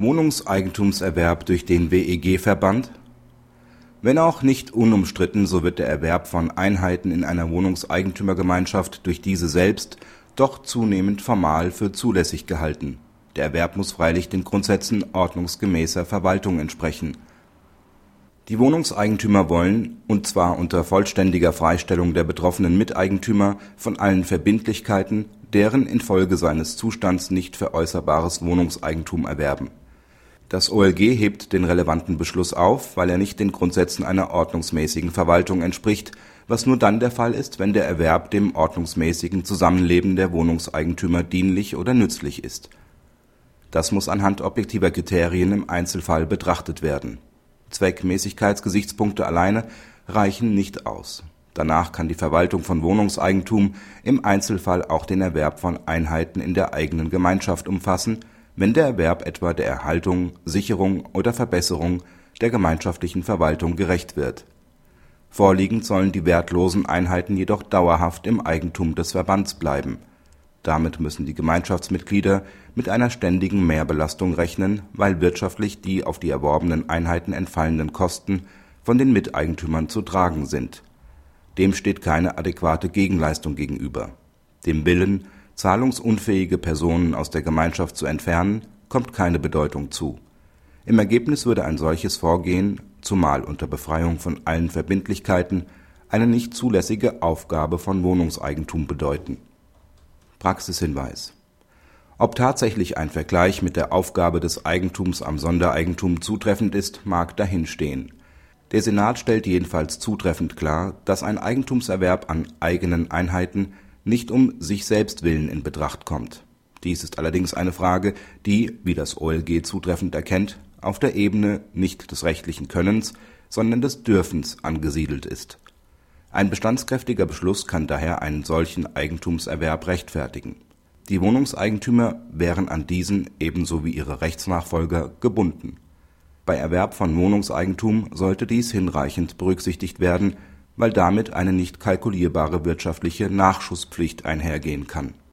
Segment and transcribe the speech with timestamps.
[0.00, 2.90] Wohnungseigentumserwerb durch den WEG-Verband
[4.00, 9.46] Wenn auch nicht unumstritten, so wird der Erwerb von Einheiten in einer Wohnungseigentümergemeinschaft durch diese
[9.46, 9.98] selbst
[10.36, 12.96] doch zunehmend formal für zulässig gehalten.
[13.36, 17.18] Der Erwerb muss freilich den Grundsätzen ordnungsgemäßer Verwaltung entsprechen.
[18.48, 25.86] Die Wohnungseigentümer wollen, und zwar unter vollständiger Freistellung der betroffenen Miteigentümer von allen Verbindlichkeiten, deren
[25.86, 29.68] infolge seines Zustands nicht veräußerbares Wohnungseigentum erwerben.
[30.50, 35.62] Das OLG hebt den relevanten Beschluss auf, weil er nicht den Grundsätzen einer ordnungsmäßigen Verwaltung
[35.62, 36.10] entspricht,
[36.48, 41.76] was nur dann der Fall ist, wenn der Erwerb dem ordnungsmäßigen Zusammenleben der Wohnungseigentümer dienlich
[41.76, 42.68] oder nützlich ist.
[43.70, 47.18] Das muss anhand objektiver Kriterien im Einzelfall betrachtet werden.
[47.70, 49.68] Zweckmäßigkeitsgesichtspunkte alleine
[50.08, 51.22] reichen nicht aus.
[51.54, 56.74] Danach kann die Verwaltung von Wohnungseigentum im Einzelfall auch den Erwerb von Einheiten in der
[56.74, 58.18] eigenen Gemeinschaft umfassen,
[58.60, 62.04] wenn der Erwerb etwa der Erhaltung, Sicherung oder Verbesserung
[62.40, 64.44] der gemeinschaftlichen Verwaltung gerecht wird.
[65.30, 69.98] Vorliegend sollen die wertlosen Einheiten jedoch dauerhaft im Eigentum des Verbands bleiben.
[70.62, 72.44] Damit müssen die Gemeinschaftsmitglieder
[72.76, 78.42] mit einer ständigen Mehrbelastung rechnen, weil wirtschaftlich die auf die erworbenen Einheiten entfallenden Kosten
[78.84, 80.84] von den Miteigentümern zu tragen sind
[81.60, 84.12] dem steht keine adäquate Gegenleistung gegenüber.
[84.64, 85.26] Dem Willen,
[85.60, 90.18] zahlungsunfähige Personen aus der Gemeinschaft zu entfernen, kommt keine Bedeutung zu.
[90.86, 95.66] Im Ergebnis würde ein solches Vorgehen, zumal unter Befreiung von allen Verbindlichkeiten,
[96.08, 99.36] eine nicht zulässige Aufgabe von Wohnungseigentum bedeuten.
[100.38, 101.34] Praxishinweis
[102.16, 108.12] Ob tatsächlich ein Vergleich mit der Aufgabe des Eigentums am Sondereigentum zutreffend ist, mag dahinstehen
[108.72, 113.72] der Senat stellt jedenfalls zutreffend klar, dass ein Eigentumserwerb an eigenen Einheiten
[114.10, 116.44] nicht um sich selbst willen in Betracht kommt.
[116.84, 118.12] Dies ist allerdings eine Frage,
[118.44, 123.14] die, wie das OLG zutreffend erkennt, auf der Ebene nicht des rechtlichen Könnens,
[123.48, 125.58] sondern des Dürfens angesiedelt ist.
[126.30, 130.56] Ein bestandskräftiger Beschluss kann daher einen solchen Eigentumserwerb rechtfertigen.
[131.08, 135.78] Die Wohnungseigentümer wären an diesen ebenso wie ihre Rechtsnachfolger gebunden
[136.50, 140.34] bei Erwerb von Wohnungseigentum sollte dies hinreichend berücksichtigt werden,
[140.76, 145.14] weil damit eine nicht kalkulierbare wirtschaftliche Nachschusspflicht einhergehen kann